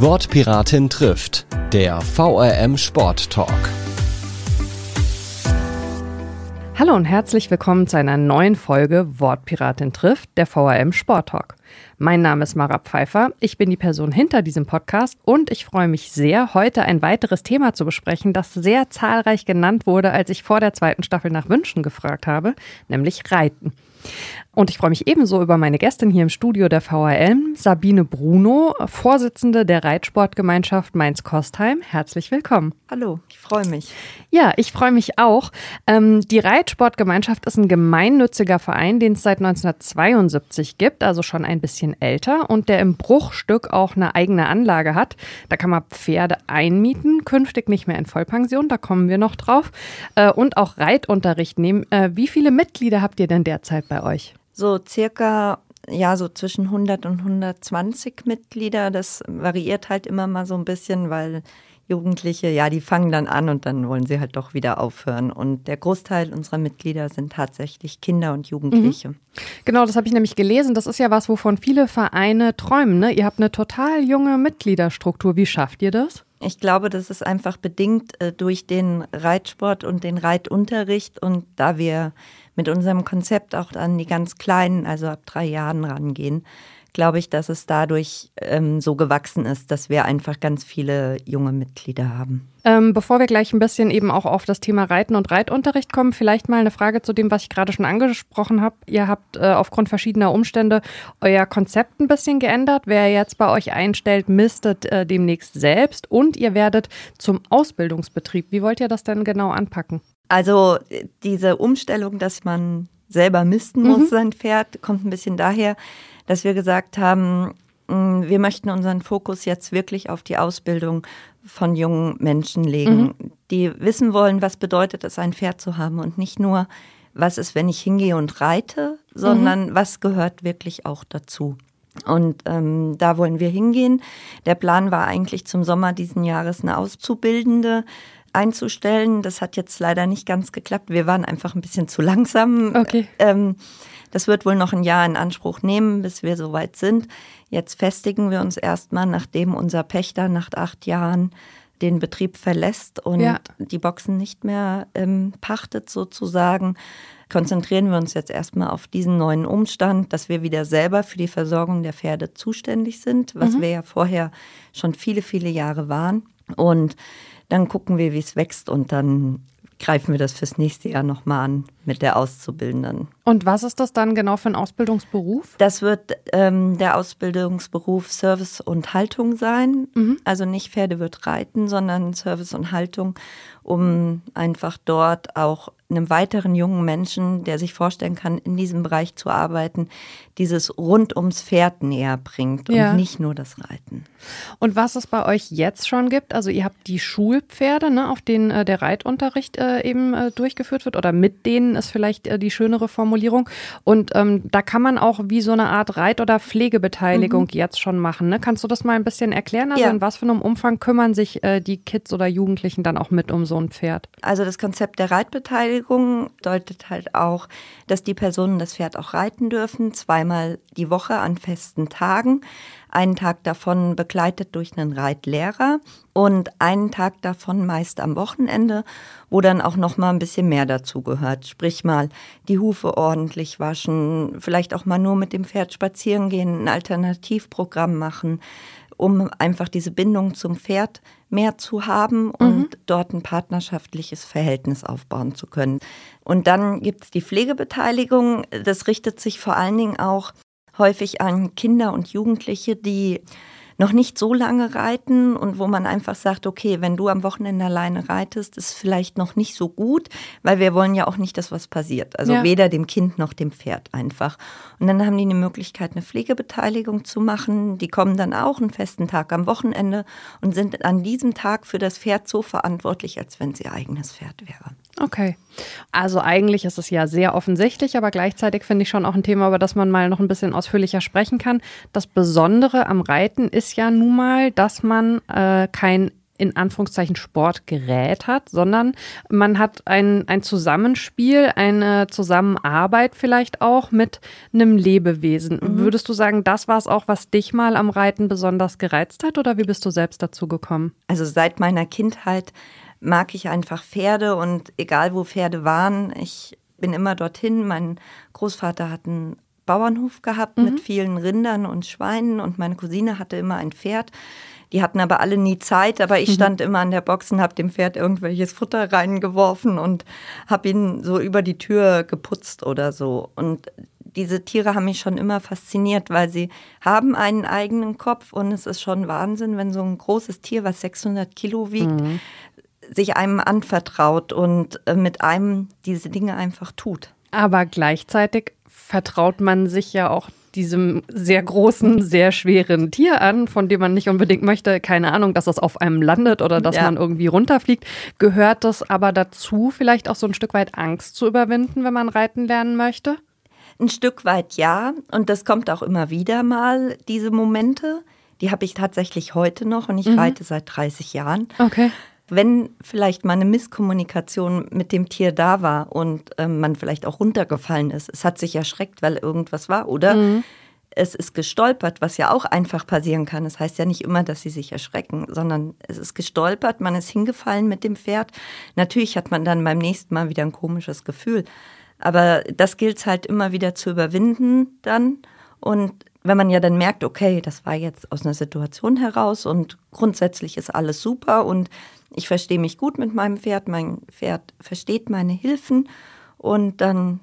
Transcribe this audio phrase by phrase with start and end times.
[0.00, 3.68] Wortpiratin trifft, der VRM Sport Talk.
[6.76, 11.56] Hallo und herzlich willkommen zu einer neuen Folge Wortpiratin trifft, der VRM Sport Talk.
[11.98, 15.88] Mein Name ist Mara Pfeiffer, ich bin die Person hinter diesem Podcast und ich freue
[15.88, 20.44] mich sehr, heute ein weiteres Thema zu besprechen, das sehr zahlreich genannt wurde, als ich
[20.44, 22.54] vor der zweiten Staffel nach Wünschen gefragt habe,
[22.86, 23.72] nämlich Reiten.
[24.54, 28.74] Und ich freue mich ebenso über meine Gästin hier im Studio der VRM, Sabine Bruno,
[28.86, 31.80] Vorsitzende der Reitsportgemeinschaft Mainz-Kostheim.
[31.80, 32.74] Herzlich willkommen.
[32.90, 33.92] Hallo, ich freue mich.
[34.30, 35.52] Ja, ich freue mich auch.
[35.86, 41.60] Ähm, die Reitsportgemeinschaft ist ein gemeinnütziger Verein, den es seit 1972 gibt, also schon ein
[41.60, 45.16] bisschen älter und der im Bruchstück auch eine eigene Anlage hat.
[45.48, 49.70] Da kann man Pferde einmieten, künftig nicht mehr in Vollpension, da kommen wir noch drauf.
[50.16, 51.86] Äh, und auch Reitunterricht nehmen.
[51.90, 54.34] Äh, wie viele Mitglieder habt ihr denn derzeit bei euch?
[54.52, 58.90] So circa, ja, so zwischen 100 und 120 Mitglieder.
[58.90, 61.42] Das variiert halt immer mal so ein bisschen, weil
[61.88, 65.32] Jugendliche, ja, die fangen dann an und dann wollen sie halt doch wieder aufhören.
[65.32, 69.08] Und der Großteil unserer Mitglieder sind tatsächlich Kinder und Jugendliche.
[69.08, 69.16] Mhm.
[69.64, 70.74] Genau, das habe ich nämlich gelesen.
[70.74, 72.98] Das ist ja was, wovon viele Vereine träumen.
[72.98, 73.12] Ne?
[73.12, 75.36] Ihr habt eine total junge Mitgliederstruktur.
[75.36, 76.24] Wie schafft ihr das?
[76.40, 81.20] Ich glaube, das ist einfach bedingt äh, durch den Reitsport und den Reitunterricht.
[81.22, 82.12] Und da wir
[82.58, 86.44] mit unserem Konzept auch an die ganz Kleinen, also ab drei Jahren rangehen,
[86.92, 91.52] glaube ich, dass es dadurch ähm, so gewachsen ist, dass wir einfach ganz viele junge
[91.52, 92.48] Mitglieder haben.
[92.64, 96.12] Ähm, bevor wir gleich ein bisschen eben auch auf das Thema Reiten und Reitunterricht kommen,
[96.12, 98.74] vielleicht mal eine Frage zu dem, was ich gerade schon angesprochen habe.
[98.86, 100.82] Ihr habt äh, aufgrund verschiedener Umstände
[101.20, 102.82] euer Konzept ein bisschen geändert.
[102.86, 108.46] Wer jetzt bei euch einstellt, mistet äh, demnächst selbst und ihr werdet zum Ausbildungsbetrieb.
[108.50, 110.00] Wie wollt ihr das denn genau anpacken?
[110.28, 110.78] Also
[111.22, 114.08] diese Umstellung, dass man selber misten muss, mhm.
[114.08, 115.76] sein Pferd, kommt ein bisschen daher,
[116.26, 117.54] dass wir gesagt haben,
[117.88, 121.06] mm, wir möchten unseren Fokus jetzt wirklich auf die Ausbildung
[121.44, 123.32] von jungen Menschen legen, mhm.
[123.50, 126.68] die wissen wollen, was bedeutet es, ein Pferd zu haben und nicht nur,
[127.14, 129.74] was ist, wenn ich hingehe und reite, sondern mhm.
[129.74, 131.56] was gehört wirklich auch dazu.
[132.06, 134.02] Und ähm, da wollen wir hingehen.
[134.46, 137.84] Der Plan war eigentlich zum Sommer diesen Jahres eine Auszubildende
[138.38, 139.22] einzustellen.
[139.22, 140.90] Das hat jetzt leider nicht ganz geklappt.
[140.90, 142.74] Wir waren einfach ein bisschen zu langsam.
[142.74, 143.08] Okay.
[143.18, 143.56] Ähm,
[144.10, 147.08] das wird wohl noch ein Jahr in Anspruch nehmen, bis wir soweit sind.
[147.50, 151.32] Jetzt festigen wir uns erstmal, nachdem unser Pächter nach acht Jahren
[151.82, 153.38] den Betrieb verlässt und ja.
[153.58, 156.74] die Boxen nicht mehr ähm, pachtet sozusagen,
[157.28, 161.28] konzentrieren wir uns jetzt erstmal auf diesen neuen Umstand, dass wir wieder selber für die
[161.28, 163.60] Versorgung der Pferde zuständig sind, was mhm.
[163.60, 164.30] wir ja vorher
[164.72, 166.24] schon viele, viele Jahre waren.
[166.56, 166.96] Und
[167.48, 169.40] dann gucken wir, wie es wächst und dann
[169.78, 173.08] greifen wir das fürs nächste Jahr nochmal an mit der Auszubildenden.
[173.24, 175.54] Und was ist das dann genau für ein Ausbildungsberuf?
[175.58, 179.88] Das wird ähm, der Ausbildungsberuf Service und Haltung sein.
[179.94, 180.18] Mhm.
[180.24, 183.14] Also nicht Pferde wird reiten, sondern Service und Haltung,
[183.62, 189.14] um einfach dort auch einem weiteren jungen Menschen, der sich vorstellen kann, in diesem Bereich
[189.14, 189.88] zu arbeiten,
[190.36, 192.92] dieses rund ums Pferd näher bringt und ja.
[192.92, 194.04] nicht nur das Reiten.
[194.58, 198.20] Und was es bei euch jetzt schon gibt, also ihr habt die Schulpferde, ne, auf
[198.20, 202.38] denen äh, der Reitunterricht äh, eben äh, durchgeführt wird oder mit denen ist vielleicht äh,
[202.38, 203.48] die schönere Formulierung.
[203.84, 207.50] Und ähm, da kann man auch wie so eine Art Reit- oder Pflegebeteiligung mhm.
[207.52, 208.28] jetzt schon machen.
[208.28, 208.40] Ne?
[208.40, 209.72] Kannst du das mal ein bisschen erklären?
[209.72, 209.90] Also ja.
[209.90, 213.32] in was für einem Umfang kümmern sich äh, die Kids oder Jugendlichen dann auch mit
[213.32, 214.08] um so ein Pferd?
[214.20, 217.48] Also das Konzept der Reitbeteiligung Beteiligung deutet halt auch,
[217.86, 222.40] dass die Personen das Pferd auch reiten dürfen, zweimal die Woche an festen Tagen.
[222.90, 225.80] Einen Tag davon begleitet durch einen Reitlehrer
[226.14, 228.82] und einen Tag davon meist am Wochenende,
[229.30, 231.46] wo dann auch noch mal ein bisschen mehr dazu gehört.
[231.46, 232.08] Sprich mal
[232.48, 237.96] die Hufe ordentlich waschen, vielleicht auch mal nur mit dem Pferd spazieren gehen, ein Alternativprogramm
[237.96, 238.40] machen,
[238.98, 241.00] um einfach diese Bindung zum Pferd
[241.30, 242.80] mehr zu haben und mhm.
[242.84, 245.78] dort ein partnerschaftliches Verhältnis aufbauen zu können.
[246.24, 248.44] Und dann gibt es die Pflegebeteiligung.
[248.64, 250.32] Das richtet sich vor allen Dingen auch
[250.76, 253.22] häufig an Kinder und Jugendliche, die
[253.78, 257.64] noch nicht so lange reiten und wo man einfach sagt, okay, wenn du am Wochenende
[257.64, 260.08] alleine reitest, ist vielleicht noch nicht so gut,
[260.42, 262.18] weil wir wollen ja auch nicht, dass was passiert.
[262.18, 262.42] Also ja.
[262.42, 264.36] weder dem Kind noch dem Pferd einfach.
[264.80, 267.78] Und dann haben die eine Möglichkeit, eine Pflegebeteiligung zu machen.
[267.78, 270.04] Die kommen dann auch einen festen Tag am Wochenende
[270.40, 274.42] und sind an diesem Tag für das Pferd so verantwortlich, als wenn sie eigenes Pferd
[274.42, 274.74] wäre.
[275.00, 275.36] Okay.
[275.92, 279.48] Also eigentlich ist es ja sehr offensichtlich, aber gleichzeitig finde ich schon auch ein Thema,
[279.48, 281.60] über das man mal noch ein bisschen ausführlicher sprechen kann.
[281.92, 288.26] Das Besondere am Reiten ist ja nun mal, dass man äh, kein in Anführungszeichen Sportgerät
[288.26, 288.92] hat, sondern
[289.28, 294.20] man hat ein, ein Zusammenspiel, eine Zusammenarbeit vielleicht auch mit
[294.54, 295.58] einem Lebewesen.
[295.60, 295.78] Mhm.
[295.78, 299.36] Würdest du sagen, das war es auch, was dich mal am Reiten besonders gereizt hat
[299.36, 300.92] oder wie bist du selbst dazu gekommen?
[301.08, 302.52] Also seit meiner Kindheit
[303.00, 307.66] mag ich einfach Pferde und egal wo Pferde waren, ich bin immer dorthin.
[307.66, 308.00] Mein
[308.32, 309.36] Großvater hat einen
[309.66, 310.64] Bauernhof gehabt mhm.
[310.64, 314.10] mit vielen Rindern und Schweinen und meine Cousine hatte immer ein Pferd.
[314.72, 316.34] Die hatten aber alle nie Zeit, aber ich mhm.
[316.34, 320.04] stand immer an der Box und habe dem Pferd irgendwelches Futter reingeworfen und
[320.46, 323.30] habe ihn so über die Tür geputzt oder so.
[323.34, 323.70] Und
[324.16, 326.48] diese Tiere haben mich schon immer fasziniert, weil sie
[326.80, 330.80] haben einen eigenen Kopf und es ist schon Wahnsinn, wenn so ein großes Tier, was
[330.80, 332.20] 600 Kilo wiegt, mhm.
[332.94, 337.10] Sich einem anvertraut und äh, mit einem diese Dinge einfach tut.
[337.30, 343.68] Aber gleichzeitig vertraut man sich ja auch diesem sehr großen, sehr schweren Tier an, von
[343.68, 346.82] dem man nicht unbedingt möchte, keine Ahnung, dass das auf einem landet oder dass ja.
[346.82, 347.84] man irgendwie runterfliegt.
[348.18, 352.08] Gehört das aber dazu, vielleicht auch so ein Stück weit Angst zu überwinden, wenn man
[352.08, 353.18] reiten lernen möchte?
[353.78, 354.94] Ein Stück weit ja.
[355.12, 358.02] Und das kommt auch immer wieder mal, diese Momente.
[358.40, 360.18] Die habe ich tatsächlich heute noch und ich mhm.
[360.18, 361.48] reite seit 30 Jahren.
[361.58, 361.90] Okay
[362.30, 367.20] wenn vielleicht mal eine Misskommunikation mit dem Tier da war und ähm, man vielleicht auch
[367.20, 370.44] runtergefallen ist, es hat sich erschreckt, weil irgendwas war, oder mhm.
[370.90, 373.44] es ist gestolpert, was ja auch einfach passieren kann.
[373.44, 377.08] Das heißt ja nicht immer, dass sie sich erschrecken, sondern es ist gestolpert, man ist
[377.08, 378.32] hingefallen mit dem Pferd.
[378.76, 381.44] Natürlich hat man dann beim nächsten Mal wieder ein komisches Gefühl.
[381.98, 385.18] Aber das gilt es halt immer wieder zu überwinden dann.
[385.60, 389.78] Und wenn man ja dann merkt, okay, das war jetzt aus einer Situation heraus und
[389.90, 391.68] grundsätzlich ist alles super und
[392.14, 395.88] ich verstehe mich gut mit meinem Pferd, mein Pferd versteht meine Hilfen
[396.36, 397.20] und dann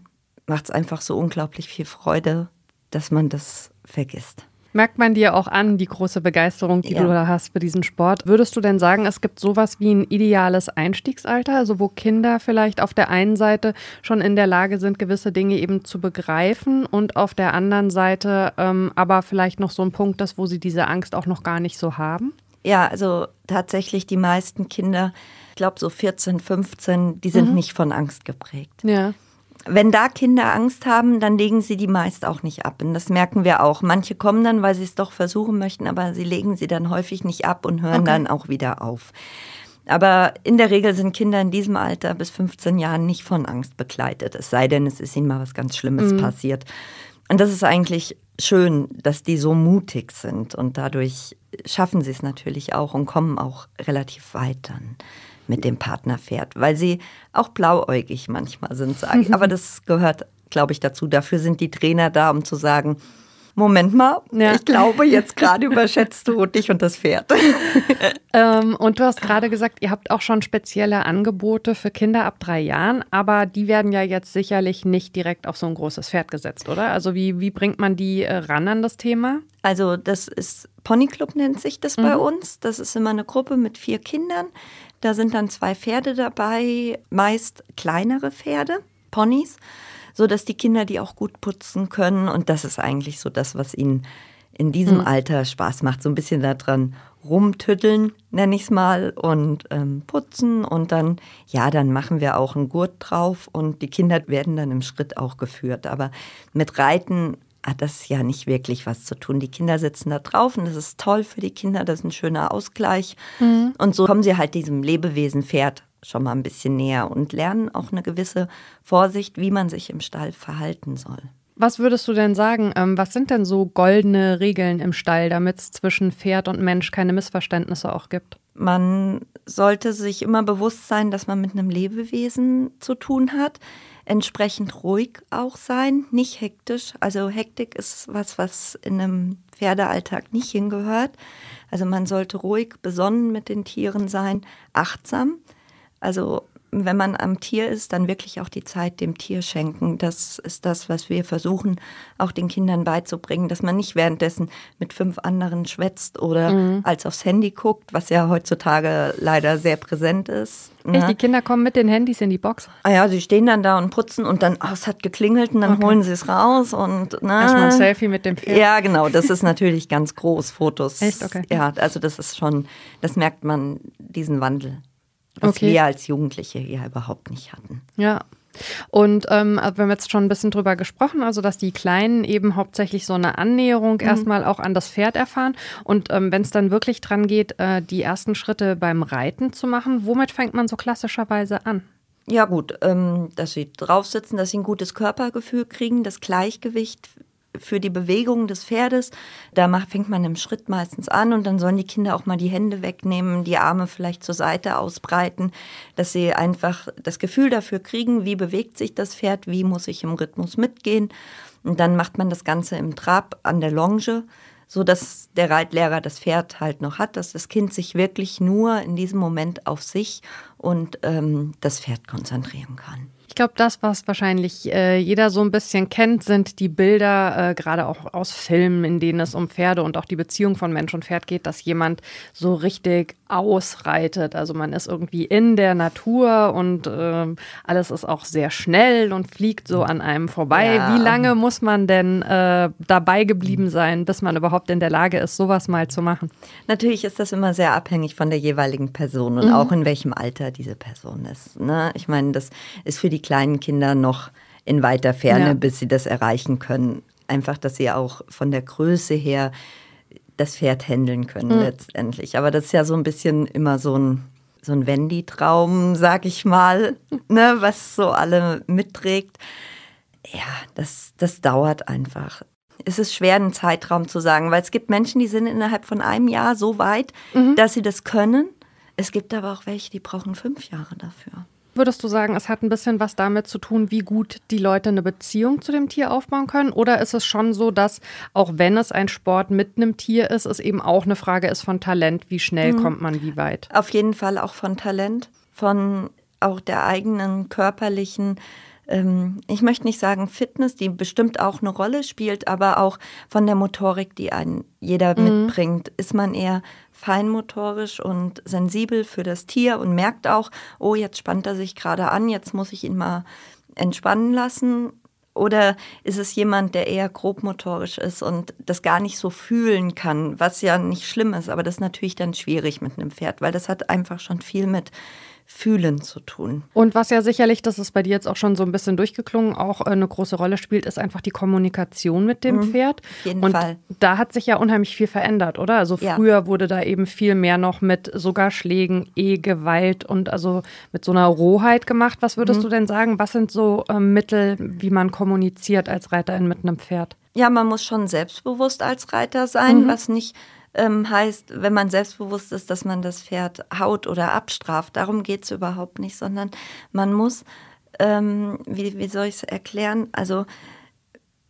[0.48, 2.50] macht es einfach so unglaublich viel Freude,
[2.92, 4.46] dass man das vergisst.
[4.76, 7.02] Merkt man dir auch an, die große Begeisterung, die ja.
[7.02, 8.28] du da hast für diesen Sport.
[8.28, 12.82] Würdest du denn sagen, es gibt sowas wie ein ideales Einstiegsalter, also wo Kinder vielleicht
[12.82, 17.16] auf der einen Seite schon in der Lage sind, gewisse Dinge eben zu begreifen und
[17.16, 20.88] auf der anderen Seite ähm, aber vielleicht noch so ein Punkt ist, wo sie diese
[20.88, 22.34] Angst auch noch gar nicht so haben?
[22.66, 25.14] Ja, also tatsächlich die meisten Kinder,
[25.52, 27.56] ich glaube so 14, 15, die sind mhm.
[27.56, 28.84] nicht von Angst geprägt.
[28.84, 29.14] Ja.
[29.68, 32.82] Wenn da Kinder Angst haben, dann legen sie die meist auch nicht ab.
[32.84, 33.82] Und das merken wir auch.
[33.82, 37.24] Manche kommen dann, weil sie es doch versuchen möchten, aber sie legen sie dann häufig
[37.24, 38.06] nicht ab und hören okay.
[38.06, 39.12] dann auch wieder auf.
[39.88, 43.78] Aber in der Regel sind Kinder in diesem Alter bis 15 Jahren nicht von Angst
[43.78, 44.36] begleitet.
[44.36, 46.18] Es sei denn, es ist ihnen mal was ganz Schlimmes mhm.
[46.18, 46.66] passiert.
[47.30, 52.22] Und das ist eigentlich schön, dass die so mutig sind und dadurch schaffen sie es
[52.22, 54.96] natürlich auch und kommen auch relativ weit dann
[55.48, 57.00] mit dem Partnerpferd, weil sie
[57.34, 59.34] auch blauäugig manchmal sind, sage ich.
[59.34, 61.08] Aber das gehört, glaube ich, dazu.
[61.08, 62.98] Dafür sind die Trainer da, um zu sagen,
[63.58, 64.54] Moment mal, ja.
[64.54, 67.32] ich glaube, jetzt gerade überschätzt du dich und das Pferd.
[68.34, 72.36] ähm, und du hast gerade gesagt, ihr habt auch schon spezielle Angebote für Kinder ab
[72.42, 76.32] drei Jahren, aber die werden ja jetzt sicherlich nicht direkt auf so ein großes Pferd
[76.32, 76.90] gesetzt, oder?
[76.90, 79.40] Also wie, wie bringt man die äh, ran an das Thema?
[79.62, 82.04] Also das ist Ponyclub nennt sich das mhm.
[82.04, 82.60] bei uns.
[82.60, 84.48] Das ist immer eine Gruppe mit vier Kindern.
[85.06, 88.80] Da sind dann zwei Pferde dabei, meist kleinere Pferde,
[89.12, 89.58] Ponys
[90.16, 92.30] so dass die Kinder die auch gut putzen können.
[92.30, 94.08] Und das ist eigentlich so das, was ihnen
[94.54, 95.08] in diesem mhm.
[95.08, 96.02] Alter Spaß macht.
[96.02, 100.64] So ein bisschen daran rumtütteln, nenne ich es mal, und ähm, putzen.
[100.64, 101.18] Und dann,
[101.48, 105.18] ja, dann machen wir auch einen Gurt drauf und die Kinder werden dann im Schritt
[105.18, 105.86] auch geführt.
[105.86, 106.12] Aber
[106.54, 109.40] mit Reiten hat das ja nicht wirklich was zu tun.
[109.40, 112.12] Die Kinder sitzen da drauf und das ist toll für die Kinder, das ist ein
[112.12, 113.16] schöner Ausgleich.
[113.40, 113.74] Mhm.
[113.78, 117.74] Und so kommen sie halt diesem Lebewesen Pferd schon mal ein bisschen näher und lernen
[117.74, 118.48] auch eine gewisse
[118.84, 121.24] Vorsicht, wie man sich im Stall verhalten soll.
[121.56, 122.74] Was würdest du denn sagen?
[122.76, 126.92] Ähm, was sind denn so goldene Regeln im Stall, damit es zwischen Pferd und Mensch
[126.92, 128.38] keine Missverständnisse auch gibt?
[128.54, 133.60] Man sollte sich immer bewusst sein, dass man mit einem Lebewesen zu tun hat.
[134.06, 136.94] Entsprechend ruhig auch sein, nicht hektisch.
[137.00, 141.12] Also Hektik ist was, was in einem Pferdealltag nicht hingehört.
[141.72, 145.40] Also man sollte ruhig, besonnen mit den Tieren sein, achtsam.
[146.00, 146.48] Also
[146.84, 149.98] wenn man am Tier ist, dann wirklich auch die Zeit dem Tier schenken.
[149.98, 151.80] Das ist das, was wir versuchen,
[152.18, 156.82] auch den Kindern beizubringen, dass man nicht währenddessen mit fünf anderen schwätzt oder mhm.
[156.84, 160.72] als aufs Handy guckt, was ja heutzutage leider sehr präsent ist.
[160.84, 161.08] Echt, ne?
[161.08, 162.68] die Kinder kommen mit den Handys in die Box?
[162.84, 165.62] Ah ja, sie stehen dann da und putzen und dann, oh, es hat geklingelt und
[165.62, 165.86] dann okay.
[165.86, 167.44] holen sie es raus und na.
[167.44, 168.58] Erstmal ein Selfie mit dem Pferd.
[168.58, 171.02] Ja, genau, das ist natürlich ganz groß, Fotos.
[171.02, 171.44] Echt, okay.
[171.50, 172.68] Ja, also das ist schon,
[173.02, 174.82] das merkt man, diesen Wandel
[175.40, 175.72] was okay.
[175.72, 177.82] wir als Jugendliche ja überhaupt nicht hatten.
[177.98, 178.22] Ja.
[178.90, 182.56] Und ähm, wir haben jetzt schon ein bisschen drüber gesprochen, also dass die Kleinen eben
[182.56, 184.08] hauptsächlich so eine Annäherung mhm.
[184.08, 185.56] erstmal auch an das Pferd erfahren.
[185.84, 189.68] Und ähm, wenn es dann wirklich dran geht, äh, die ersten Schritte beim Reiten zu
[189.68, 191.84] machen, womit fängt man so klassischerweise an?
[192.28, 197.10] Ja gut, ähm, dass sie drauf sitzen, dass sie ein gutes Körpergefühl kriegen, das Gleichgewicht
[197.60, 199.12] für die Bewegung des Pferdes.
[199.54, 202.38] Da macht, fängt man im Schritt meistens an und dann sollen die Kinder auch mal
[202.38, 205.52] die Hände wegnehmen, die Arme vielleicht zur Seite ausbreiten,
[205.96, 210.04] dass sie einfach das Gefühl dafür kriegen, wie bewegt sich das Pferd, wie muss ich
[210.04, 211.10] im Rhythmus mitgehen.
[211.64, 214.24] Und dann macht man das Ganze im Trab an der Longe,
[214.68, 218.82] so dass der Reitlehrer das Pferd halt noch hat, dass das Kind sich wirklich nur
[218.82, 220.22] in diesem Moment auf sich
[220.58, 223.10] und ähm, das Pferd konzentrieren kann.
[223.28, 227.54] Ich glaube, das, was wahrscheinlich äh, jeder so ein bisschen kennt, sind die Bilder, äh,
[227.56, 230.94] gerade auch aus Filmen, in denen es um Pferde und auch die Beziehung von Mensch
[230.94, 232.02] und Pferd geht, dass jemand
[232.34, 234.36] so richtig ausreitet.
[234.36, 237.26] Also man ist irgendwie in der Natur und äh,
[237.64, 240.76] alles ist auch sehr schnell und fliegt so an einem vorbei.
[240.76, 240.96] Ja.
[240.96, 245.18] Wie lange muss man denn äh, dabei geblieben sein, bis man überhaupt in der Lage
[245.18, 246.30] ist, sowas mal zu machen?
[246.68, 249.54] Natürlich ist das immer sehr abhängig von der jeweiligen Person und mhm.
[249.54, 251.60] auch in welchem Alter diese Person ist.
[251.60, 251.92] Ne?
[251.96, 252.52] Ich meine, das
[252.84, 254.32] ist für die kleinen Kinder noch
[254.66, 255.54] in weiter Ferne, ja.
[255.54, 257.04] bis sie das erreichen können.
[257.28, 259.52] Einfach, dass sie auch von der Größe her
[260.38, 261.64] das Pferd handeln können mhm.
[261.64, 262.38] letztendlich.
[262.38, 264.26] Aber das ist ja so ein bisschen immer so ein,
[264.62, 266.98] so ein Wendy-Traum, sag ich mal,
[267.30, 269.38] ne, was so alle mitträgt.
[270.28, 270.40] Ja,
[270.74, 272.42] das, das dauert einfach.
[272.84, 276.02] Es ist schwer, einen Zeitraum zu sagen, weil es gibt Menschen, die sind innerhalb von
[276.02, 277.56] einem Jahr so weit, mhm.
[277.56, 278.50] dass sie das können.
[278.98, 281.46] Es gibt aber auch welche, die brauchen fünf Jahre dafür.
[281.76, 284.90] Würdest du sagen, es hat ein bisschen was damit zu tun, wie gut die Leute
[284.90, 286.72] eine Beziehung zu dem Tier aufbauen können?
[286.72, 288.00] Oder ist es schon so, dass
[288.34, 291.64] auch wenn es ein Sport mit einem Tier ist, es eben auch eine Frage ist
[291.64, 292.82] von Talent, wie schnell mhm.
[292.82, 293.68] kommt man wie weit?
[293.74, 298.40] Auf jeden Fall auch von Talent, von auch der eigenen körperlichen
[298.88, 303.00] ähm, ich möchte nicht sagen Fitness, die bestimmt auch eine Rolle spielt, aber auch
[303.30, 305.46] von der Motorik, die ein jeder mhm.
[305.46, 305.92] mitbringt.
[305.98, 306.62] Ist man eher
[306.92, 312.12] feinmotorisch und sensibel für das Tier und merkt auch, oh, jetzt spannt er sich gerade
[312.12, 313.26] an, jetzt muss ich ihn mal
[313.76, 314.94] entspannen lassen.
[315.34, 315.76] Oder
[316.06, 320.62] ist es jemand, der eher grobmotorisch ist und das gar nicht so fühlen kann, was
[320.62, 323.68] ja nicht schlimm ist, aber das ist natürlich dann schwierig mit einem Pferd, weil das
[323.68, 324.92] hat einfach schon viel mit
[325.48, 326.64] Fühlen zu tun.
[326.74, 329.56] Und was ja sicherlich, das ist bei dir jetzt auch schon so ein bisschen durchgeklungen,
[329.56, 333.02] auch äh, eine große Rolle spielt, ist einfach die Kommunikation mit dem mhm, Pferd.
[333.02, 333.78] Auf jeden und Fall.
[334.00, 335.78] Da hat sich ja unheimlich viel verändert, oder?
[335.78, 336.16] Also ja.
[336.16, 341.12] früher wurde da eben viel mehr noch mit sogar Schlägen, E-Gewalt und also mit so
[341.12, 342.18] einer Rohheit gemacht.
[342.22, 342.64] Was würdest mhm.
[342.64, 343.20] du denn sagen?
[343.20, 347.16] Was sind so äh, Mittel, wie man kommuniziert als Reiterin mit einem Pferd?
[347.36, 349.88] Ja, man muss schon selbstbewusst als Reiter sein, mhm.
[349.88, 350.36] was nicht
[350.76, 354.96] ähm, heißt, wenn man selbstbewusst ist, dass man das Pferd haut oder abstraft.
[354.96, 356.52] Darum geht es überhaupt nicht, sondern
[356.92, 357.44] man muss,
[358.00, 360.10] ähm, wie, wie soll ich es erklären?
[360.12, 360.46] Also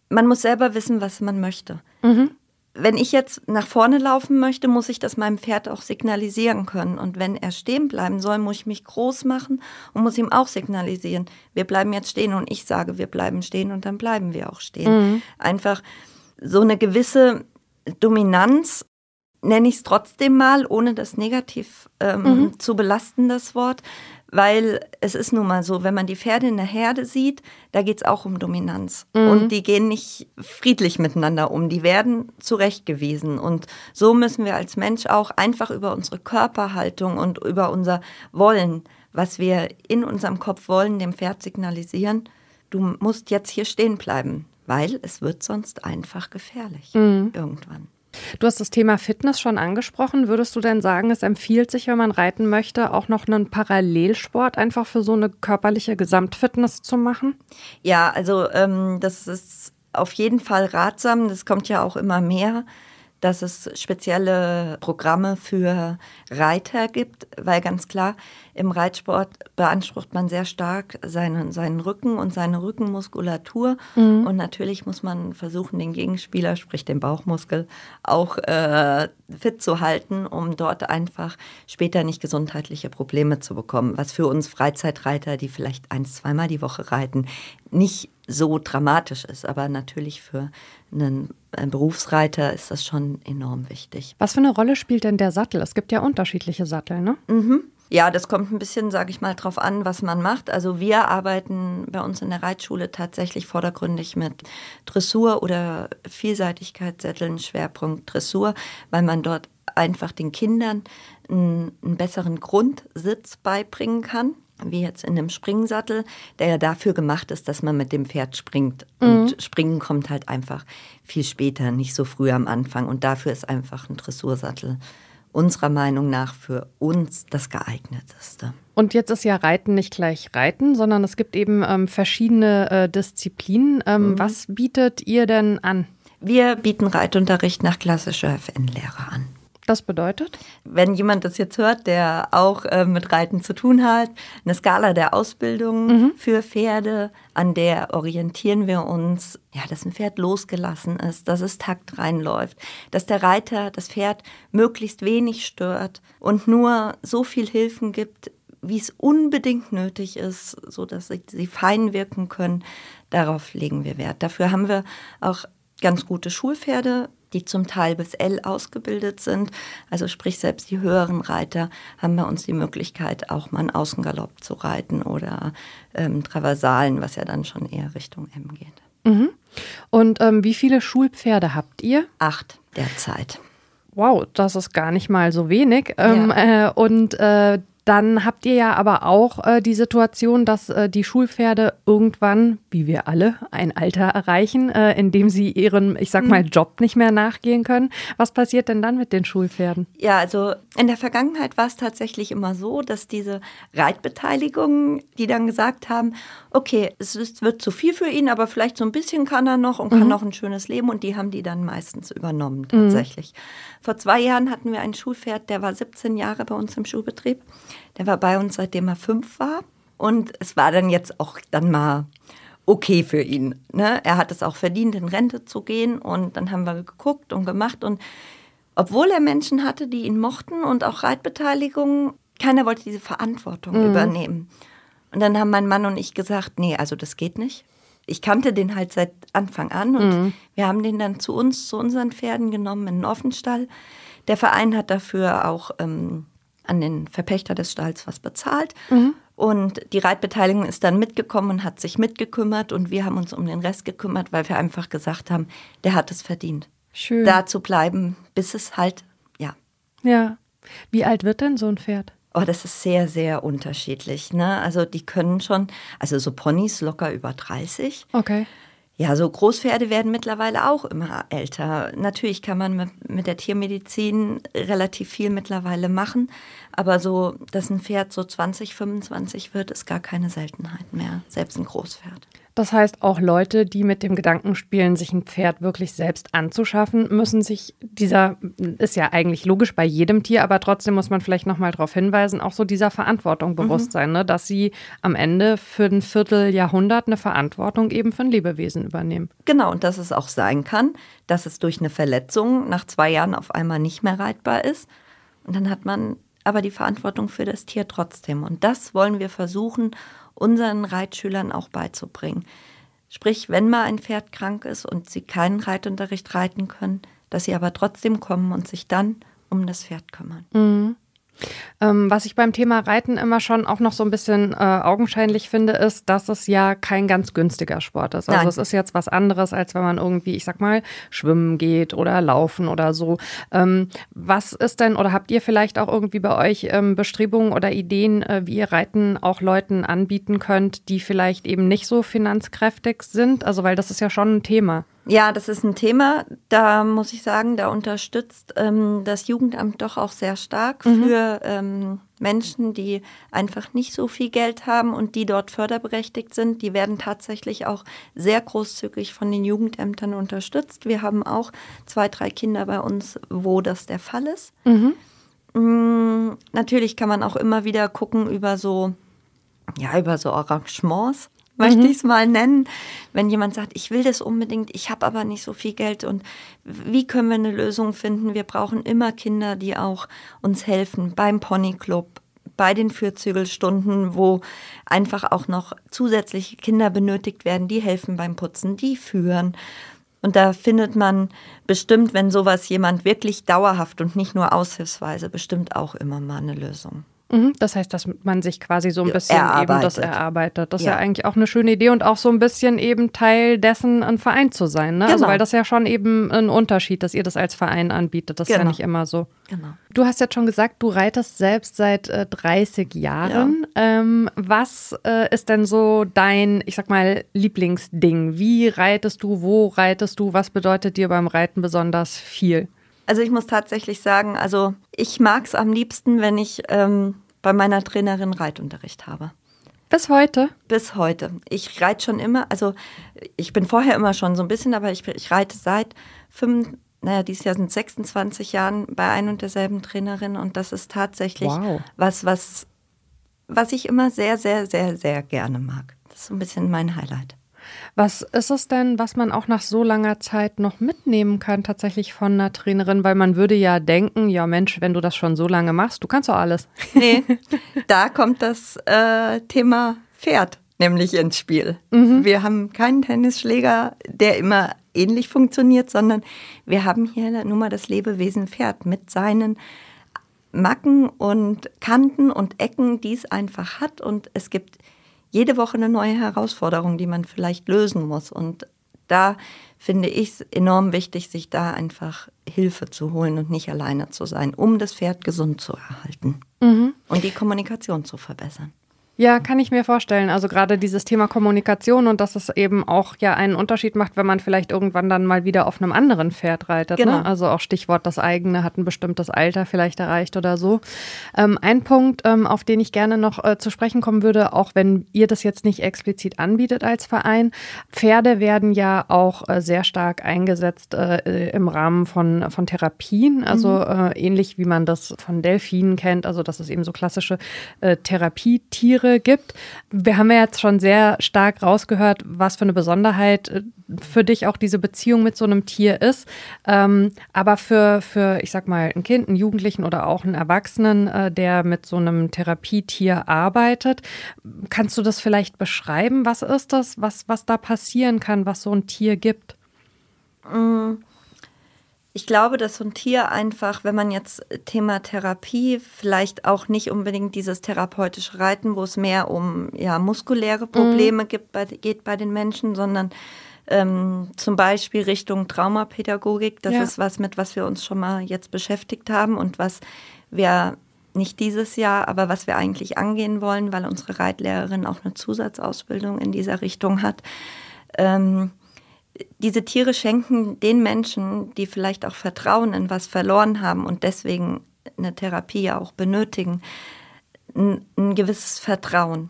[0.10, 1.82] man muss selber wissen, was man möchte.
[2.03, 2.32] Mhm.
[2.77, 7.00] Wenn ich jetzt nach vorne laufen möchte, muss ich das meinem Pferd auch signalisieren können.
[7.00, 9.62] Und wenn er stehen bleiben soll, muss ich mich groß machen
[9.94, 13.72] und muss ihm auch signalisieren, wir bleiben jetzt stehen und ich sage, wir bleiben stehen
[13.72, 14.91] und dann bleiben wir auch stehen.
[14.91, 15.22] Mhm.
[15.38, 15.82] Einfach
[16.41, 17.46] so eine gewisse
[18.01, 18.86] Dominanz
[19.46, 22.60] nenne ich es trotzdem mal, ohne das negativ ähm, mhm.
[22.60, 23.82] zu belasten, das Wort,
[24.32, 27.84] weil es ist nun mal so, wenn man die Pferde in der Herde sieht, da
[27.84, 29.08] geht es auch um Dominanz.
[29.14, 29.30] Mhm.
[29.30, 33.40] Und die gehen nicht friedlich miteinander um, die werden zurechtgewiesen.
[33.40, 38.84] Und so müssen wir als Mensch auch einfach über unsere Körperhaltung und über unser Wollen,
[39.14, 42.28] was wir in unserem Kopf wollen, dem Pferd signalisieren,
[42.70, 47.32] du musst jetzt hier stehen bleiben, weil es wird sonst einfach gefährlich mhm.
[47.34, 47.88] irgendwann.
[48.39, 50.27] Du hast das Thema Fitness schon angesprochen.
[50.27, 54.57] Würdest du denn sagen, es empfiehlt sich, wenn man reiten möchte, auch noch einen Parallelsport
[54.57, 57.36] einfach für so eine körperliche Gesamtfitness zu machen?
[57.81, 61.29] Ja, also ähm, das ist auf jeden Fall ratsam.
[61.29, 62.65] Das kommt ja auch immer mehr
[63.22, 65.98] dass es spezielle Programme für
[66.29, 68.15] Reiter gibt, weil ganz klar,
[68.53, 73.77] im Reitsport beansprucht man sehr stark seinen, seinen Rücken und seine Rückenmuskulatur.
[73.95, 74.25] Mhm.
[74.27, 77.67] Und natürlich muss man versuchen, den Gegenspieler, sprich den Bauchmuskel,
[78.03, 83.98] auch äh, fit zu halten, um dort einfach später nicht gesundheitliche Probleme zu bekommen.
[83.98, 87.25] Was für uns Freizeitreiter, die vielleicht ein, zweimal die Woche reiten,
[87.72, 89.46] nicht so dramatisch ist.
[89.48, 90.51] Aber natürlich für
[90.91, 94.15] einen Berufsreiter ist das schon enorm wichtig.
[94.20, 95.62] Was für eine Rolle spielt denn der Sattel?
[95.62, 97.17] Es gibt ja unterschiedliche Sattel, ne?
[97.27, 97.63] Mhm.
[97.91, 100.50] Ja, das kommt ein bisschen, sage ich mal, drauf an, was man macht.
[100.50, 104.41] Also wir arbeiten bei uns in der Reitschule tatsächlich vordergründig mit
[104.86, 108.55] Dressur oder Vielseitigkeitssätteln, Schwerpunkt Dressur,
[108.89, 110.84] weil man dort einfach den Kindern
[111.29, 116.05] einen, einen besseren Grundsitz beibringen kann wie jetzt in einem Springsattel,
[116.39, 118.85] der ja dafür gemacht ist, dass man mit dem Pferd springt.
[119.00, 119.39] Und mhm.
[119.39, 120.65] Springen kommt halt einfach
[121.03, 122.88] viel später, nicht so früh am Anfang.
[122.88, 124.77] Und dafür ist einfach ein Dressursattel
[125.35, 128.53] unserer Meinung nach für uns das geeigneteste.
[128.74, 132.89] Und jetzt ist ja Reiten nicht gleich Reiten, sondern es gibt eben ähm, verschiedene äh,
[132.89, 133.83] Disziplinen.
[133.85, 134.19] Ähm, mhm.
[134.19, 135.88] Was bietet ihr denn an?
[136.21, 139.27] Wir bieten Reitunterricht nach klassischer FN-Lehre an.
[139.65, 140.38] Das bedeutet?
[140.63, 144.12] Wenn jemand das jetzt hört, der auch äh, mit Reiten zu tun hat,
[144.43, 146.12] eine Skala der Ausbildung mhm.
[146.17, 151.57] für Pferde, an der orientieren wir uns, ja, dass ein Pferd losgelassen ist, dass es
[151.57, 152.57] Takt reinläuft,
[152.91, 158.31] dass der Reiter das Pferd möglichst wenig stört und nur so viel Hilfen gibt,
[158.62, 162.63] wie es unbedingt nötig ist, so dass sie, sie fein wirken können.
[163.10, 164.22] Darauf legen wir Wert.
[164.22, 164.84] Dafür haben wir
[165.22, 165.45] auch
[165.81, 169.51] ganz gute Schulpferde die zum Teil bis L ausgebildet sind.
[169.89, 174.42] Also sprich, selbst die höheren Reiter haben bei uns die Möglichkeit, auch mal einen Außengalopp
[174.42, 175.51] zu reiten oder
[175.94, 178.82] ähm, Traversalen, was ja dann schon eher Richtung M geht.
[179.04, 179.30] Mhm.
[179.89, 182.06] Und ähm, wie viele Schulpferde habt ihr?
[182.20, 183.39] Acht derzeit.
[183.92, 185.94] Wow, das ist gar nicht mal so wenig.
[185.98, 186.70] Ähm, ja.
[186.70, 191.04] äh, und äh, dann habt ihr ja aber auch äh, die Situation, dass äh, die
[191.04, 196.25] Schulpferde irgendwann, wie wir alle, ein Alter erreichen, äh, in dem sie ihren, ich sag
[196.25, 196.50] mal, mhm.
[196.50, 197.92] Job nicht mehr nachgehen können.
[198.18, 199.86] Was passiert denn dann mit den Schulpferden?
[199.98, 203.39] Ja, also in der Vergangenheit war es tatsächlich immer so, dass diese
[203.75, 206.15] Reitbeteiligungen, die dann gesagt haben,
[206.50, 209.58] okay, es ist, wird zu viel für ihn, aber vielleicht so ein bisschen kann er
[209.58, 210.08] noch und kann mhm.
[210.08, 212.68] noch ein schönes Leben und die haben die dann meistens übernommen mhm.
[212.68, 213.34] tatsächlich.
[213.34, 213.84] Mhm.
[213.84, 217.44] Vor zwei Jahren hatten wir ein Schulpferd, der war 17 Jahre bei uns im Schulbetrieb.
[217.98, 219.62] Der war bei uns, seitdem er fünf war.
[219.98, 222.05] Und es war dann jetzt auch dann mal
[222.65, 223.55] okay für ihn.
[223.72, 224.03] Ne?
[224.03, 226.00] Er hat es auch verdient, in Rente zu gehen.
[226.00, 227.84] Und dann haben wir geguckt und gemacht.
[227.84, 228.01] Und
[228.75, 233.89] obwohl er Menschen hatte, die ihn mochten und auch Reitbeteiligung, keiner wollte diese Verantwortung mhm.
[233.91, 234.50] übernehmen.
[235.13, 237.63] Und dann haben mein Mann und ich gesagt, nee, also das geht nicht
[238.05, 240.34] ich kannte den halt seit Anfang an und mhm.
[240.55, 243.67] wir haben den dann zu uns, zu unseren Pferden genommen in den Offenstall.
[244.27, 246.25] Der Verein hat dafür auch ähm,
[246.67, 248.74] an den Verpächter des Stalls was bezahlt.
[248.89, 249.13] Mhm.
[249.36, 253.45] Und die Reitbeteiligung ist dann mitgekommen und hat sich mitgekümmert und wir haben uns um
[253.45, 255.48] den Rest gekümmert, weil wir einfach gesagt haben,
[255.84, 256.69] der hat es verdient.
[256.93, 257.25] Schön.
[257.25, 259.03] Da zu bleiben, bis es halt,
[259.38, 259.55] ja.
[260.03, 260.38] Ja.
[260.89, 262.13] Wie alt wird denn so ein Pferd?
[262.33, 264.33] Oh, das ist sehr, sehr unterschiedlich.
[264.33, 264.59] Ne?
[264.59, 265.68] Also die können schon,
[266.00, 268.05] also so Ponys locker über 30.
[268.13, 268.46] Okay.
[268.98, 271.92] Ja, so Großpferde werden mittlerweile auch immer älter.
[271.98, 276.31] Natürlich kann man mit, mit, der Tiermedizin relativ viel mittlerweile machen,
[276.72, 281.58] aber so, dass ein Pferd so 20, 25 wird, ist gar keine Seltenheit mehr, selbst
[281.58, 282.25] ein Großpferd.
[282.55, 287.13] Das heißt, auch Leute, die mit dem Gedanken spielen, sich ein Pferd wirklich selbst anzuschaffen,
[287.13, 288.37] müssen sich dieser,
[288.77, 292.39] ist ja eigentlich logisch bei jedem Tier, aber trotzdem muss man vielleicht nochmal darauf hinweisen,
[292.39, 293.55] auch so dieser Verantwortung mhm.
[293.57, 294.24] bewusst sein, ne?
[294.24, 299.29] dass sie am Ende für ein Vierteljahrhundert eine Verantwortung eben für ein Lebewesen übernehmen.
[299.44, 300.94] Genau, und dass es auch sein kann,
[301.27, 304.87] dass es durch eine Verletzung nach zwei Jahren auf einmal nicht mehr reitbar ist.
[305.44, 306.15] Und dann hat man
[306.46, 308.44] aber die Verantwortung für das Tier trotzdem.
[308.44, 309.91] Und das wollen wir versuchen,
[310.35, 312.45] unseren Reitschülern auch beizubringen.
[313.09, 317.55] Sprich, wenn mal ein Pferd krank ist und sie keinen Reitunterricht reiten können, dass sie
[317.55, 319.17] aber trotzdem kommen und sich dann
[319.50, 320.45] um das Pferd kümmern.
[320.53, 320.95] Mhm.
[321.81, 325.50] Ähm, was ich beim Thema Reiten immer schon auch noch so ein bisschen äh, augenscheinlich
[325.50, 328.29] finde, ist, dass es ja kein ganz günstiger Sport ist.
[328.29, 328.48] Also Nein.
[328.48, 332.21] es ist jetzt was anderes, als wenn man irgendwie, ich sag mal, schwimmen geht oder
[332.21, 333.17] laufen oder so.
[333.51, 337.71] Ähm, was ist denn, oder habt ihr vielleicht auch irgendwie bei euch ähm, Bestrebungen oder
[337.71, 343.03] Ideen, äh, wie ihr Reiten auch Leuten anbieten könnt, die vielleicht eben nicht so finanzkräftig
[343.03, 343.43] sind?
[343.43, 344.85] Also weil das ist ja schon ein Thema.
[345.07, 346.25] Ja, das ist ein Thema.
[346.50, 351.03] Da muss ich sagen, da unterstützt ähm, das Jugendamt doch auch sehr stark mhm.
[351.03, 356.63] für ähm, Menschen, die einfach nicht so viel Geld haben und die dort förderberechtigt sind.
[356.63, 357.83] Die werden tatsächlich auch
[358.15, 360.85] sehr großzügig von den Jugendämtern unterstützt.
[360.85, 361.51] Wir haben auch
[361.85, 364.53] zwei, drei Kinder bei uns, wo das der Fall ist.
[364.63, 364.94] Mhm.
[365.53, 368.94] Mhm, natürlich kann man auch immer wieder gucken über so,
[369.77, 371.85] ja, über so Arrangements möchte mhm.
[371.85, 372.68] ich es mal nennen.
[373.13, 376.24] Wenn jemand sagt, ich will das unbedingt, ich habe aber nicht so viel Geld und
[376.63, 378.33] wie können wir eine Lösung finden?
[378.33, 380.07] Wir brauchen immer Kinder, die auch
[380.41, 382.22] uns helfen beim Ponyclub,
[382.57, 384.41] bei den Fürzügelstunden, wo
[384.85, 389.57] einfach auch noch zusätzliche Kinder benötigt werden, die helfen beim Putzen, die führen.
[390.22, 391.29] Und da findet man
[391.68, 396.55] bestimmt, wenn sowas jemand wirklich dauerhaft und nicht nur aushilfsweise, bestimmt auch immer mal eine
[396.55, 397.03] Lösung.
[397.35, 399.69] Mhm, das heißt, dass man sich quasi so ein bisschen erarbeitet.
[399.69, 400.74] eben das erarbeitet.
[400.74, 400.93] Das ist ja.
[400.93, 400.98] Ja.
[400.98, 404.51] eigentlich auch eine schöne Idee und auch so ein bisschen eben Teil dessen, ein Verein
[404.51, 404.98] zu sein.
[404.98, 405.05] Ne?
[405.05, 405.27] Also Genau.
[405.29, 408.39] weil das ja schon eben ein Unterschied, dass ihr das als Verein anbietet.
[408.39, 408.69] Das ist ja Genau.
[408.69, 409.27] nicht immer so.
[409.50, 409.67] Genau.
[409.93, 413.65] Du hast jetzt schon gesagt, du reitest selbst seit äh, 30 Jahren.
[413.75, 418.37] Ähm, was äh, ist denn so dein, ich sag mal, Lieblingsding?
[418.37, 419.41] Wie reitest du?
[419.41, 420.33] Wo reitest du?
[420.33, 422.67] Was bedeutet dir beim Reiten besonders viel?
[423.07, 427.15] Also ich muss tatsächlich sagen, also ich mag es am liebsten, wenn ich ähm,
[427.46, 429.29] bei meiner Trainerin Reitunterricht habe.
[429.92, 430.50] Bis heute?
[430.68, 431.29] Bis heute.
[431.48, 432.74] Ich reite schon immer, also
[433.38, 435.94] ich bin vorher immer schon so ein bisschen, aber ich, ich reite seit
[436.27, 436.70] fünf,
[437.01, 441.50] naja, dieses Jahr sind 26 Jahren bei ein und derselben Trainerin und das ist tatsächlich
[441.51, 441.81] Wow.
[441.98, 442.66] was, was,
[443.48, 445.96] was ich immer sehr, sehr, sehr, sehr gerne mag.
[446.10, 447.36] Das ist so ein bisschen mein Highlight.
[447.96, 452.14] Was ist es denn, was man auch nach so langer Zeit noch mitnehmen kann, tatsächlich
[452.14, 453.04] von einer Trainerin?
[453.04, 456.08] Weil man würde ja denken, ja Mensch, wenn du das schon so lange machst, du
[456.08, 456.68] kannst doch alles.
[456.94, 457.24] Nee,
[457.88, 461.78] da kommt das äh, Thema Pferd nämlich ins Spiel.
[461.92, 466.24] Wir haben keinen Tennisschläger, der immer ähnlich funktioniert, sondern
[466.66, 469.58] wir haben hier nun mal das Lebewesen Pferd mit seinen
[470.51, 474.01] Macken und Kanten und Ecken, die es einfach hat.
[474.01, 474.78] Und es gibt
[475.35, 478.31] jede Woche eine neue Herausforderung, die man vielleicht lösen muss.
[478.31, 478.67] Und
[479.09, 479.35] da
[479.77, 484.25] finde ich es enorm wichtig, sich da einfach Hilfe zu holen und nicht alleine zu
[484.25, 486.39] sein, um das Pferd gesund zu erhalten
[487.09, 488.71] und die Kommunikation zu verbessern.
[489.18, 490.30] Ja, kann ich mir vorstellen.
[490.30, 494.25] Also gerade dieses Thema Kommunikation und dass es eben auch ja einen Unterschied macht, wenn
[494.25, 496.98] man vielleicht irgendwann dann mal wieder auf einem anderen Pferd reitet.
[496.98, 497.20] Genau.
[497.20, 497.25] Ne?
[497.25, 500.82] Also auch Stichwort das eigene hat ein bestimmtes Alter vielleicht erreicht oder so.
[501.38, 504.72] Ähm, ein Punkt, ähm, auf den ich gerne noch äh, zu sprechen kommen würde, auch
[504.75, 507.51] wenn ihr das jetzt nicht explizit anbietet als Verein.
[507.94, 513.80] Pferde werden ja auch äh, sehr stark eingesetzt äh, im Rahmen von, von Therapien, also
[513.80, 517.38] äh, ähnlich wie man das von Delfinen kennt, also dass es eben so klassische
[517.80, 517.96] äh,
[519.05, 519.53] Therapietiere gibt.
[519.91, 523.61] Wir haben ja jetzt schon sehr stark rausgehört, was für eine Besonderheit äh,
[524.01, 526.27] für dich auch diese Beziehung mit so einem Tier ist.
[526.65, 531.07] Ähm, aber für, für, ich sag mal, ein Kind, einen Jugendlichen oder auch einen Erwachsenen,
[531.07, 534.01] äh, der mit so einem Therapietier arbeitet,
[534.70, 536.25] kannst du das vielleicht beschreiben?
[536.25, 539.55] Was ist das, was, was da passieren kann, was so ein Tier gibt?
[542.18, 546.90] Ich glaube, dass so ein Tier einfach, wenn man jetzt Thema Therapie, vielleicht auch nicht
[546.90, 552.16] unbedingt dieses therapeutische Reiten, wo es mehr um ja, muskuläre Probleme gibt, bei, geht bei
[552.16, 553.10] den Menschen, sondern
[553.68, 556.62] ähm, zum Beispiel Richtung Traumapädagogik.
[556.62, 556.84] Das Ja.
[556.84, 559.82] ist was, mit was wir uns schon mal jetzt beschäftigt haben und was
[560.32, 560.78] wir
[561.16, 566.20] nicht dieses Jahr, aber was wir eigentlich angehen wollen, weil unsere Reitlehrerin auch eine Zusatzausbildung
[566.20, 567.24] in dieser Richtung hat.
[567.98, 568.51] Ähm,
[569.40, 574.62] diese Tiere schenken den Menschen, die vielleicht auch Vertrauen in was verloren haben und deswegen
[574.98, 576.62] eine Therapie ja auch benötigen,
[577.56, 579.30] ein, ein gewisses Vertrauen.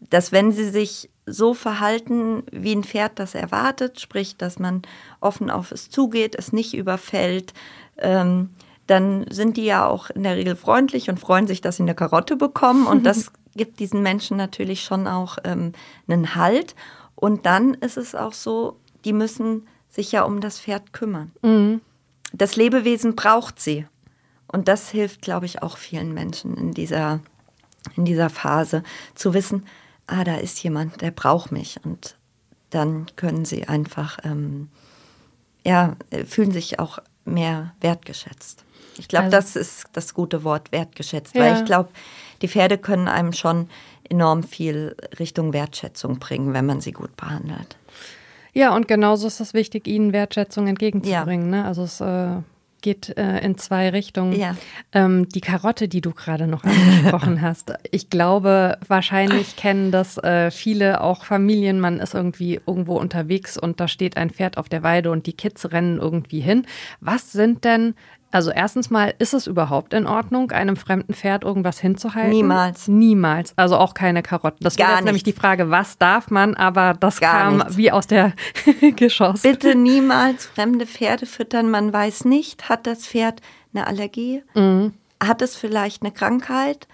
[0.00, 4.82] Dass wenn sie sich so verhalten, wie ein Pferd das erwartet, sprich, dass man
[5.20, 7.52] offen auf es zugeht, es nicht überfällt,
[7.98, 8.50] ähm,
[8.86, 11.96] dann sind die ja auch in der Regel freundlich und freuen sich, dass sie eine
[11.96, 12.86] Karotte bekommen.
[12.86, 15.72] Und das gibt diesen Menschen natürlich schon auch ähm,
[16.06, 16.76] einen Halt.
[17.16, 21.32] Und dann ist es auch so, die müssen sich ja um das Pferd kümmern.
[22.32, 23.86] Das Lebewesen braucht sie.
[24.48, 27.20] Und das hilft, glaube ich, auch vielen Menschen in dieser,
[27.96, 28.82] in dieser Phase
[29.14, 29.66] zu wissen,
[30.06, 31.78] ah, da ist jemand, der braucht mich.
[31.84, 32.16] Und
[32.70, 34.68] dann können sie einfach, ähm,
[35.64, 38.64] ja, fühlen sich auch mehr wertgeschätzt.
[38.98, 41.34] Ich glaube, Also- das ist das gute Wort, wertgeschätzt.
[41.34, 41.42] Ja.
[41.42, 41.90] Weil ich glaube,
[42.42, 43.68] die Pferde können einem schon
[44.08, 47.76] enorm viel Richtung Wertschätzung bringen, wenn man sie gut behandelt.
[48.56, 51.50] Ja, und genauso ist es wichtig, ihnen Wertschätzung entgegenzubringen.
[51.50, 51.66] Ne?
[51.66, 52.38] Also es äh,
[52.80, 54.32] geht äh, in zwei Richtungen.
[54.32, 54.56] Ja.
[54.92, 60.50] Ähm, die Karotte, die du gerade noch angesprochen hast, ich glaube, wahrscheinlich kennen das äh,
[60.50, 61.80] viele, auch Familien.
[61.80, 65.34] Man ist irgendwie irgendwo unterwegs und da steht ein Pferd auf der Weide und die
[65.34, 66.64] Kids rennen irgendwie hin.
[67.00, 67.94] Was sind denn,
[68.36, 72.28] also erstens mal, ist es überhaupt in Ordnung, einem fremden Pferd irgendwas hinzuhalten?
[72.28, 72.86] Niemals.
[72.86, 73.54] Niemals.
[73.56, 74.62] Also auch keine Karotten.
[74.62, 75.32] Das Gar jetzt nämlich die.
[75.32, 77.78] Frage, was darf man, aber das Gar kam nichts.
[77.78, 78.34] wie aus der
[78.96, 79.50] geschossen.
[79.50, 81.70] Bitte niemals fremde Pferde füttern.
[81.70, 83.40] Man weiß nicht, hat das Pferd
[83.72, 84.42] eine Allergie?
[85.18, 86.88] Hat es vielleicht eine Krankheit?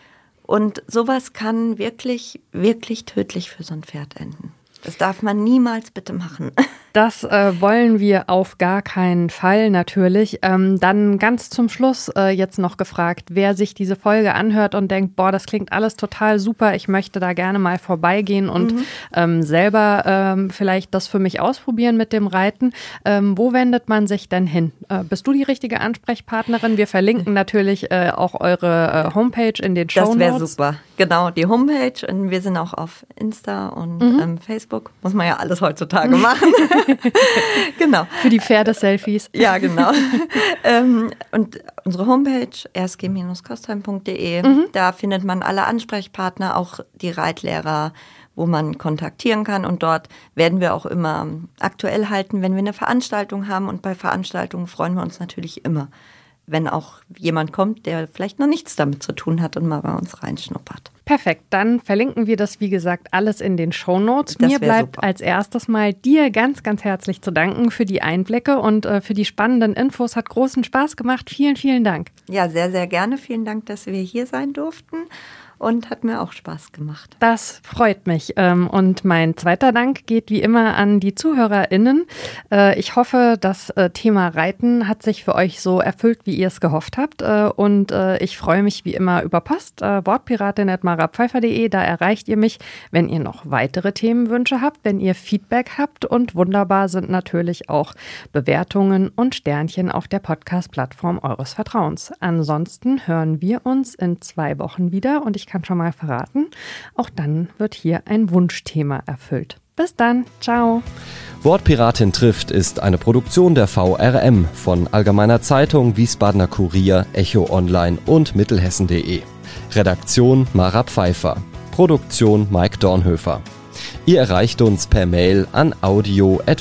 [0.44, 4.52] Und sowas kann wirklich, wirklich tödlich für so ein Pferd enden.
[4.82, 6.52] Das darf man niemals bitte machen.
[6.92, 10.40] Das äh, wollen wir auf gar keinen Fall natürlich.
[10.42, 14.90] Ähm, dann ganz zum Schluss äh, jetzt noch gefragt, wer sich diese Folge anhört und
[14.90, 18.84] denkt, boah, das klingt alles total super, ich möchte da gerne mal vorbeigehen und mhm.
[19.14, 22.72] ähm, selber ähm, vielleicht das für mich ausprobieren mit dem Reiten.
[23.06, 24.72] Ähm, wo wendet man sich denn hin?
[24.90, 26.76] Äh, bist du die richtige Ansprechpartnerin?
[26.76, 30.18] Wir verlinken natürlich äh, auch eure äh, Homepage in den Show Notes.
[30.18, 30.74] Das wäre super.
[30.98, 34.20] Genau, die Homepage und wir sind auch auf Insta und mhm.
[34.22, 34.38] Ähm,
[34.72, 34.90] Facebook.
[35.02, 36.52] Muss man ja alles heutzutage machen.
[37.78, 38.06] genau.
[38.22, 39.30] Für die Pferdeselfies.
[39.34, 39.92] Ja, genau.
[40.64, 44.66] ähm, und unsere Homepage rsg-kostheim.de, mhm.
[44.72, 47.92] da findet man alle Ansprechpartner, auch die Reitlehrer,
[48.34, 49.64] wo man kontaktieren kann.
[49.66, 51.26] Und dort werden wir auch immer
[51.60, 53.68] aktuell halten, wenn wir eine Veranstaltung haben.
[53.68, 55.88] Und bei Veranstaltungen freuen wir uns natürlich immer
[56.46, 59.94] wenn auch jemand kommt, der vielleicht noch nichts damit zu tun hat und mal bei
[59.94, 60.90] uns reinschnuppert.
[61.04, 64.38] Perfekt, dann verlinken wir das, wie gesagt, alles in den Show Notes.
[64.38, 65.04] Mir bleibt super.
[65.04, 69.14] als erstes mal dir ganz, ganz herzlich zu danken für die Einblicke und äh, für
[69.14, 70.16] die spannenden Infos.
[70.16, 71.30] Hat großen Spaß gemacht.
[71.30, 72.08] Vielen, vielen Dank.
[72.28, 73.18] Ja, sehr, sehr gerne.
[73.18, 74.96] Vielen Dank, dass wir hier sein durften
[75.62, 77.16] und hat mir auch Spaß gemacht.
[77.20, 78.34] Das freut mich.
[78.36, 82.06] Ähm, und mein zweiter Dank geht wie immer an die ZuhörerInnen.
[82.50, 86.48] Äh, ich hoffe, das äh, Thema Reiten hat sich für euch so erfüllt, wie ihr
[86.48, 87.22] es gehofft habt.
[87.22, 91.68] Äh, und ich freue mich wie immer über Post, wortpiratin.marapfeifer.de.
[91.68, 92.58] Da erreicht ihr mich,
[92.90, 96.04] wenn ihr noch weitere Themenwünsche habt, wenn ihr Feedback habt.
[96.04, 97.94] Und wunderbar sind natürlich auch
[98.32, 102.12] Bewertungen und Sternchen auf der Podcast-Plattform eures Vertrauens.
[102.20, 106.46] Ansonsten hören wir uns in zwei Wochen wieder und ich kann schon mal verraten,
[106.94, 109.58] auch dann wird hier ein Wunschthema erfüllt.
[109.76, 110.82] Bis dann, ciao.
[111.42, 118.34] Wortpiratin trifft ist eine Produktion der VRM von Allgemeiner Zeitung, Wiesbadener Kurier, Echo Online und
[118.34, 119.20] Mittelhessen.de.
[119.72, 121.36] Redaktion Mara Pfeiffer.
[121.70, 123.42] Produktion Mike Dornhöfer.
[124.06, 126.52] Ihr erreicht uns per Mail an audio.vrm.de.